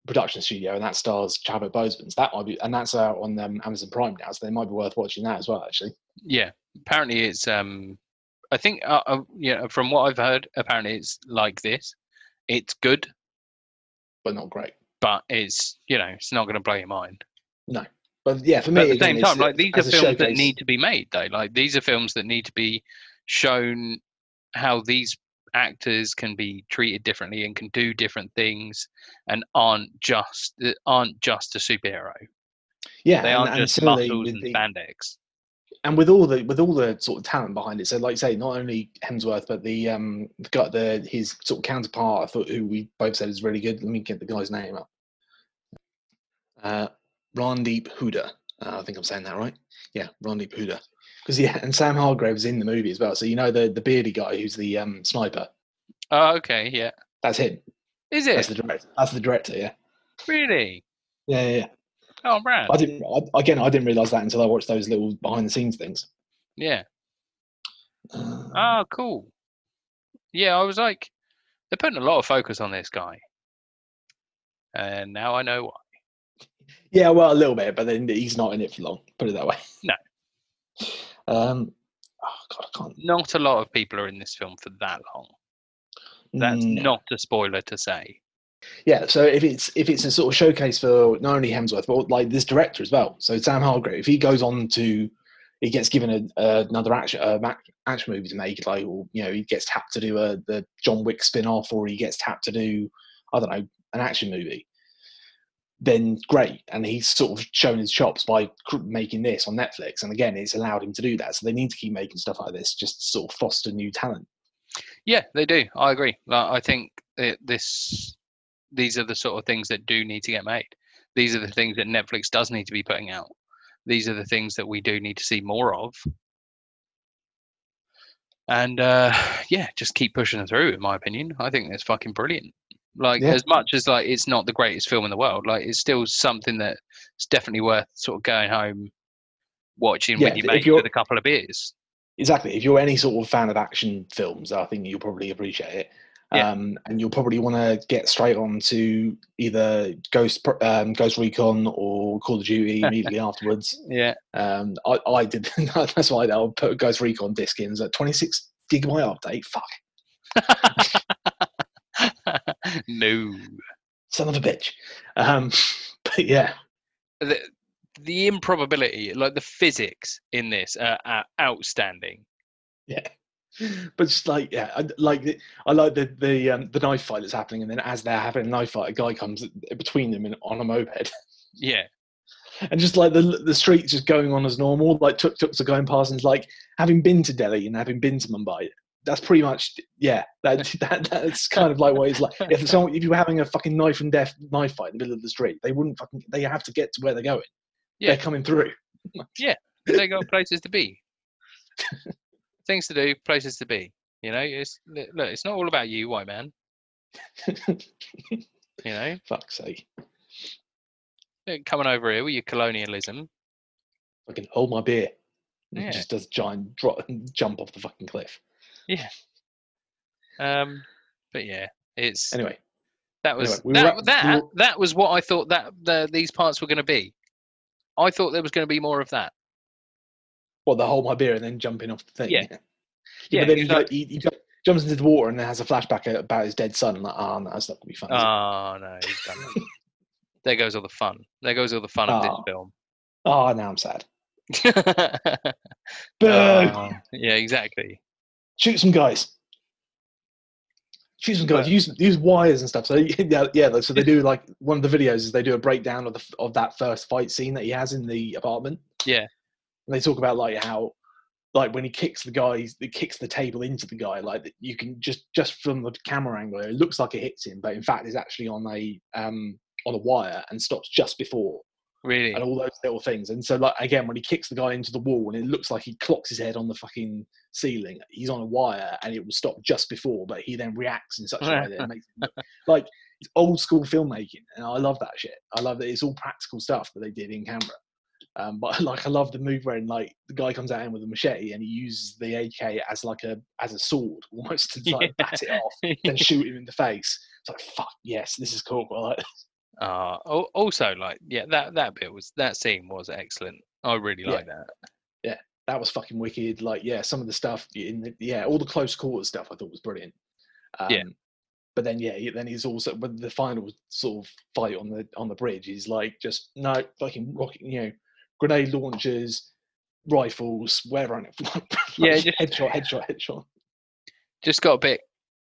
[0.07, 2.11] production studio, and that stars Chadwick Boseman.
[2.11, 4.65] So that might be, and that's out on um, Amazon Prime now, so they might
[4.65, 5.63] be worth watching that as well.
[5.65, 5.93] Actually,
[6.23, 6.51] Yeah,
[6.85, 7.47] apparently it's.
[7.47, 7.97] Um,
[8.51, 11.93] I think, uh, uh, yeah, from what I've heard, apparently it's like this.
[12.47, 13.07] It's good,
[14.23, 14.73] but not great.
[15.01, 17.23] but it's you know it's not going to blow your mind.
[17.67, 17.85] No,
[18.25, 20.57] but yeah, for me, But at the same time, like these are films that need
[20.57, 21.27] to be made, though.
[21.29, 22.83] Like these are films that need to be
[23.27, 23.99] shown
[24.55, 25.15] how these
[25.53, 28.87] actors can be treated differently and can do different things
[29.27, 32.13] and aren't just uh, aren't just a superhero.
[33.03, 35.17] Yeah, They aren't and just similarly muscles with and the- spandex.
[35.83, 37.87] and with all the with all the sort of talent behind it.
[37.87, 42.23] So, like say, not only Hemsworth, but the um got the his sort of counterpart.
[42.23, 43.81] I thought who we both said is really good.
[43.83, 44.89] Let me get the guy's name up.
[46.61, 46.87] Uh,
[47.37, 48.31] Randeep Hooda.
[48.61, 49.53] Uh, I think I'm saying that right.
[49.93, 50.79] Yeah, Randeep Hooda.
[51.29, 53.13] Because yeah, and Sam Hargrave's in the movie as well.
[53.15, 55.47] So you know the the beardy guy who's the um sniper.
[56.09, 56.89] Oh, okay, yeah.
[57.21, 57.59] That's him.
[58.09, 58.87] Is That's it the director.
[58.97, 59.55] That's the director.
[59.55, 59.73] Yeah.
[60.27, 60.83] really?
[61.27, 61.57] Yeah, yeah.
[61.57, 61.65] yeah.
[62.25, 62.65] Oh, man.
[62.71, 63.03] I didn't.
[63.03, 66.07] I, again, I didn't realize that until I watched those little behind the scenes things.
[66.55, 66.81] Yeah.
[68.11, 69.31] Uh, Oh, cool.
[70.33, 71.11] Yeah, I was like,
[71.69, 73.19] they're putting a lot of focus on this guy,
[74.75, 76.67] and now I know why.
[76.89, 79.01] Yeah, well, a little bit, but then he's not in it for long.
[79.19, 79.57] Put it that way.
[79.83, 79.93] No.
[81.29, 81.71] Um,
[82.23, 82.95] oh god, I can't.
[82.97, 85.27] Not a lot of people are in this film for that long.
[86.33, 86.81] That's No.
[86.81, 88.19] not a spoiler to say.
[88.85, 92.09] Yeah, so if it's if it's a sort of showcase for not only Hemsworth but
[92.09, 93.15] like this director as well.
[93.19, 95.09] So Sam Hargrave, if he goes on to,
[95.61, 97.55] he gets given a, a, another action uh,
[97.87, 100.65] action movie to make, like or, you know he gets tapped to do a the
[100.83, 102.89] John Wick spin off, or he gets tapped to do
[103.33, 104.67] I don't know an action movie.
[105.81, 108.49] Then great, and he's sort of shown his chops by
[108.83, 111.35] making this on Netflix, and again, it's allowed him to do that.
[111.35, 114.27] So they need to keep making stuff like this, just sort of foster new talent.
[115.05, 115.65] Yeah, they do.
[115.77, 116.17] I agree.
[116.27, 118.15] Like, I think it, this
[118.71, 120.67] these are the sort of things that do need to get made.
[121.15, 123.29] These are the things that Netflix does need to be putting out.
[123.85, 125.95] These are the things that we do need to see more of.
[128.47, 129.13] And uh,
[129.49, 130.73] yeah, just keep pushing them through.
[130.73, 132.53] In my opinion, I think that's fucking brilliant.
[132.97, 133.33] Like Yeah.
[133.33, 136.05] as much as like it's not the greatest film in the world, like it's still
[136.05, 136.79] something that's
[137.29, 138.89] definitely worth sort of going home,
[139.77, 141.73] watching Yeah, with your if mates with a couple of beers.
[142.17, 142.55] Exactly.
[142.55, 145.89] If you're any sort of fan of action films, I think you'll probably appreciate it.
[146.33, 146.49] Yeah.
[146.51, 151.65] Um, and you'll probably want to get straight on to either Ghost um, Ghost Recon
[151.73, 153.81] or Call of Duty immediately afterwards.
[153.87, 155.49] Yeah, Um, I, I did.
[155.73, 157.71] that's why I'll put Ghost Recon disc in.
[157.81, 159.43] At 26 gigabyte update.
[159.45, 161.03] Fuck,
[162.89, 163.33] no.
[164.09, 164.71] son of a bitch.
[165.15, 165.51] Um,
[166.03, 166.53] but yeah,
[167.19, 167.39] the
[168.01, 172.25] the improbability, like the physics in this, are, are outstanding.
[172.87, 173.07] yeah.
[173.97, 177.21] But just like yeah, I, like the, I like the the um, the knife fight
[177.21, 180.25] that's happening, and then as they're having a knife fight, a guy comes between them
[180.25, 181.11] in, on a moped.
[181.55, 181.83] Yeah,
[182.71, 185.65] and just like the the streets just going on as normal, like tuk tuks are
[185.65, 186.47] going past, and it's like
[186.77, 188.69] having been to Delhi and having been to Mumbai.
[189.05, 190.23] That's pretty much yeah.
[190.43, 192.33] That, that that's kind of like what it's like.
[192.51, 195.03] If someone if you were having a fucking knife and death knife fight in the
[195.03, 196.23] middle of the street, they wouldn't fucking.
[196.29, 197.41] They have to get to where they're going.
[197.99, 198.09] Yeah.
[198.09, 198.71] They're coming through.
[199.39, 199.55] Yeah,
[199.87, 200.99] they got places to be,
[202.67, 203.91] things to do, places to be.
[204.21, 206.51] You know, it's look, it's not all about you, white man.
[208.85, 209.87] You know, Fuck's sake!
[211.65, 213.29] Coming over here with your colonialism.
[214.29, 215.07] I can hold my beer.
[215.71, 215.89] Yeah.
[215.89, 216.99] It just does giant drop
[217.31, 218.39] jump off the fucking cliff.
[220.39, 220.81] Um,
[221.33, 222.57] but yeah, it's Anyway,
[223.23, 225.49] that was anyway, we that, were at- we that were- that was what I thought
[225.49, 227.13] that the, these parts were going to be.
[227.97, 229.33] I thought there was going to be more of that.
[230.63, 232.29] what the hold my beer and then jumping off the thing.
[232.29, 232.45] Yeah.
[232.49, 232.57] yeah,
[233.29, 234.19] Yeah, but then he, like, he, he
[234.65, 236.95] jumps into the water and then has a flashback about his dead son.
[236.95, 238.11] I'm like, oh no, that's not gonna be fun.
[238.13, 239.63] Oh no, he's done that.
[240.45, 241.17] there goes all the fun.
[241.41, 242.43] There goes all the fun of this Oh.
[242.47, 242.71] film.
[243.25, 244.05] Oh, now I'm sad.
[246.21, 246.27] Boo!
[246.27, 247.99] Uh, yeah, exactly.
[248.59, 249.31] Shoot some guys.
[251.17, 251.67] Shoot some guys.
[251.67, 252.85] Use use wires and stuff.
[252.85, 253.79] So yeah, yeah.
[253.79, 256.23] So they do like one of the videos is they do a breakdown of the
[256.39, 258.79] of that first fight scene that he has in the apartment.
[259.05, 259.25] Yeah.
[259.87, 260.91] And they talk about like how
[261.53, 264.19] like when he kicks the guy, he kicks the table into the guy.
[264.19, 267.61] Like you can just just from the camera angle, it looks like it hits him,
[267.61, 271.61] but in fact, it's actually on a um on a wire and stops just before
[272.03, 272.33] Really.
[272.33, 273.29] and all those little things.
[273.29, 275.69] And so, like again, when he kicks the guy into the wall, and it looks
[275.69, 279.23] like he clocks his head on the fucking ceiling, he's on a wire, and it
[279.23, 282.07] will stop just before, but he then reacts in such a way that it makes
[282.07, 282.87] it look, like
[283.19, 285.35] it's old school filmmaking, and I love that shit.
[285.55, 287.75] I love that it's all practical stuff that they did in camera.
[288.35, 291.03] Um, but like, I love the move where like the guy comes out in with
[291.03, 294.95] a machete and he uses the AK as like a as a sword, almost to
[294.95, 297.19] like bat it off, then shoot him in the face.
[297.41, 298.87] It's like fuck, yes, this is cool.
[298.89, 299.23] Like,
[299.79, 300.15] Uh,
[300.53, 303.57] also, like, yeah, that that bit was that scene was excellent.
[303.83, 304.31] I really Yeah.
[304.31, 304.67] like that.
[305.23, 305.37] Yeah.
[305.67, 306.61] That was fucking wicked.
[306.61, 309.55] Like, yeah, some of the stuff in the, yeah, all the close quarters stuff I
[309.55, 310.13] thought was brilliant.
[310.79, 311.03] Um, Yeah.
[311.75, 315.29] But then, yeah, then he's also when the final sort of fight on the on
[315.29, 315.65] the bridge.
[315.67, 317.91] He's like, just no fucking rocket, you know,
[318.39, 319.51] grenade launchers,
[320.09, 321.35] rifles, whatever on it.
[321.97, 323.45] Yeah, just- headshot, headshot, headshot.
[324.43, 325.01] Just got a bit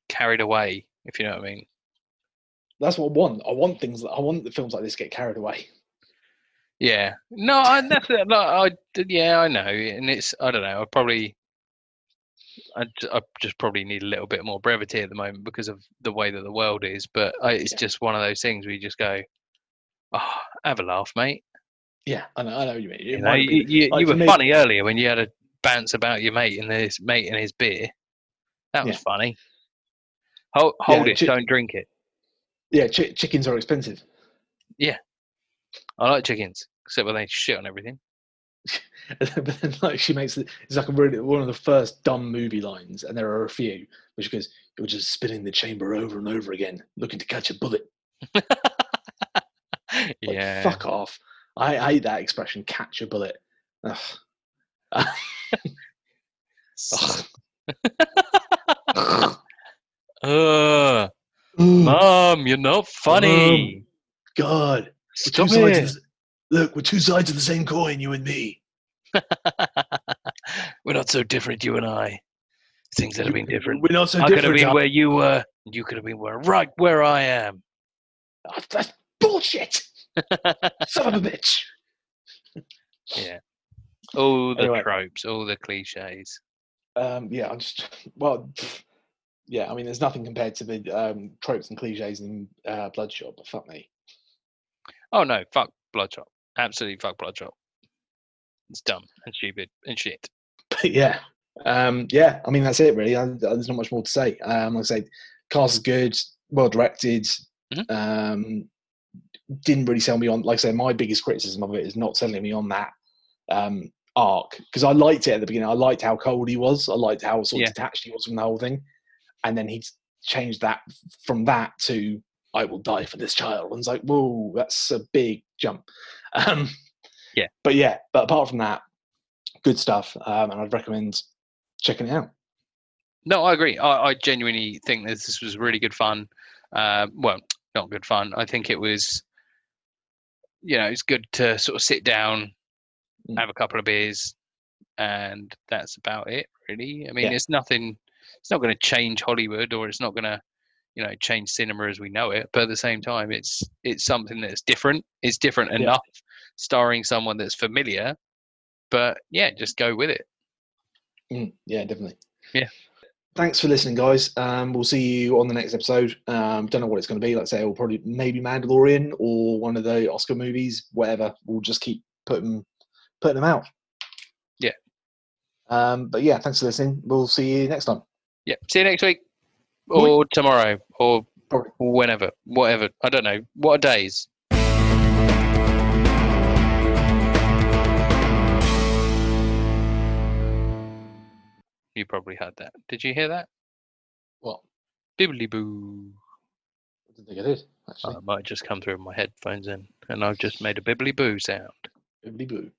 [0.10, 1.66] carried away, if you know what I mean.
[2.80, 3.42] That's what I want.
[3.48, 4.02] I want things.
[4.02, 5.68] That, I want the films like this get carried away.
[6.80, 7.14] Yeah.
[7.32, 10.82] No, I that's it, like, I yeah, I know, and it's I don't know.
[10.82, 11.36] I probably.
[12.76, 15.84] I, I just probably need a little bit more brevity at the moment because of
[16.02, 17.08] the way that the world is.
[17.08, 17.78] But I, it's Yeah.
[17.80, 19.22] just one of those things where you just go,
[20.12, 20.34] "Oh,
[20.64, 21.44] have a laugh, mate."
[22.06, 22.58] Yeah, I know.
[22.58, 23.00] I know what you mean.
[23.02, 25.28] You know, you, like, you were me- funny earlier when you had a
[25.62, 27.88] bounce about your mate and his mate and his beer.
[28.74, 29.02] That was Yeah.
[29.04, 29.38] funny.
[30.56, 31.88] Hold, hold it, chi- don't drink it.
[32.74, 34.02] Yeah, chi- chickens are expensive.
[34.78, 34.98] Yeah,
[36.00, 38.00] I like chickens, except when they shit on everything.
[39.20, 42.32] but then like she makes it it's like a really one of the first dumb
[42.32, 46.18] movie lines and there are a few which goes you're just spinning the chamber over
[46.18, 47.92] and over again looking to catch a bullet
[49.94, 50.64] Like, yeah.
[50.64, 51.20] fuck off
[51.58, 53.36] i hate that expression catch a bullet
[53.84, 53.98] Ugh.
[56.96, 57.26] Ugh.
[58.96, 59.34] Uh,
[60.24, 61.10] Ugh,
[61.64, 63.84] Mom, you're not funny.
[64.36, 64.92] God.
[65.26, 66.02] We're two sides the,
[66.52, 68.62] look, we're two sides of the same coin, you and me.
[70.86, 72.20] We're not so different, you and I.
[72.98, 73.82] Things that have been different.
[73.82, 74.60] We're not so I could have different.
[74.62, 75.44] been where you were.
[75.66, 77.64] and You could have been where right where I am.
[78.50, 79.82] Ah, That's bullshit.
[80.88, 81.62] Son of a bitch.
[83.16, 83.38] yeah.
[84.16, 84.82] All the Anyway.
[84.82, 86.40] tropes, all the cliches.
[86.96, 88.50] Um, yeah, I'm just well,
[89.48, 89.72] yeah.
[89.72, 93.48] I mean, there's nothing compared to the um, tropes and cliches in uh, Bloodshot, but
[93.48, 93.90] fuck me.
[95.12, 96.28] Oh no, fuck Bloodshot.
[96.58, 97.54] Absolutely fuck Bloodshot.
[98.70, 100.28] It's dumb and stupid and shit.
[100.70, 101.20] But yeah,
[101.66, 102.40] um, yeah.
[102.46, 103.16] I mean, that's it really.
[103.16, 104.38] I, there's not much more to say.
[104.40, 105.04] Um, like I say,
[105.52, 106.16] cast is good,
[106.50, 107.28] well directed.
[107.74, 107.92] Mhm.
[107.92, 108.70] Um,
[109.66, 110.42] didn't really sell me on.
[110.42, 112.92] Like I said, my biggest criticism of it is not selling me on that
[113.52, 115.70] um, arc because I liked it at the beginning.
[115.70, 116.90] I liked how cold he was.
[116.90, 117.74] I liked how sort of Yeah.
[117.74, 118.82] detached he was from the whole thing,
[119.44, 119.84] and then he
[120.24, 120.82] changed that
[121.26, 122.22] from that to
[122.54, 125.84] "I will die for this child." And it's like, whoa, that's a big jump.
[126.48, 126.68] Um,
[127.36, 127.48] Yeah.
[127.64, 128.82] but yeah, but apart from that,
[129.64, 131.22] good stuff, um, and I'd recommend
[131.82, 132.30] checking it out.
[133.26, 133.78] No, I agree.
[133.78, 136.28] I, I genuinely think that this was really good fun.
[136.76, 137.40] Uh, well,
[137.76, 138.34] not good fun.
[138.36, 139.22] I think it was,
[140.64, 142.52] you know, it's good to sort of sit down,
[143.30, 143.40] Mm.
[143.40, 144.36] have a couple of beers,
[144.98, 147.08] and that's about it, really.
[147.10, 147.34] I mean, Yeah.
[147.34, 147.96] it's nothing.
[148.40, 150.40] It's not going to change Hollywood, or it's not going to,
[150.96, 152.50] you know, change cinema as we know it.
[152.54, 155.04] But at the same time, it's it's something that's different.
[155.22, 155.78] It's different Yeah.
[155.80, 156.02] enough,
[156.56, 158.16] starring someone that's familiar.
[158.92, 160.26] But yeah, just go with it.
[161.32, 162.18] Mm, yeah, definitely.
[162.54, 162.68] Yeah.
[163.36, 164.30] Thanks for listening, guys.
[164.38, 166.16] Um, we'll see you on the next episode.
[166.28, 167.34] Um, don't know what it's going to be.
[167.34, 171.34] Like I say, it'll probably maybe Mandalorian or one of the Oscar movies, whatever.
[171.48, 172.64] We'll just keep putting
[173.22, 173.66] putting them out.
[174.60, 174.74] Yeah.
[175.70, 177.02] Um, but yeah, thanks for listening.
[177.04, 178.04] We'll see you next time.
[178.46, 178.56] Yeah.
[178.70, 179.20] See you next week,
[179.90, 181.26] or tomorrow, or
[181.80, 182.90] whenever, whatever.
[183.04, 183.40] I don't know.
[183.56, 184.28] What are days?
[191.96, 192.74] You probably heard that.
[192.90, 193.48] Did you hear that?
[194.40, 194.62] What?
[195.20, 196.12] Bibbly boo.
[197.08, 197.60] I didn't think it is.
[197.62, 198.16] I did Oh, actually.
[198.16, 201.38] it might just come through my headphones in, and I've just made a bibbly boo
[201.38, 201.70] sound.
[202.26, 202.72] Bibbidi boo.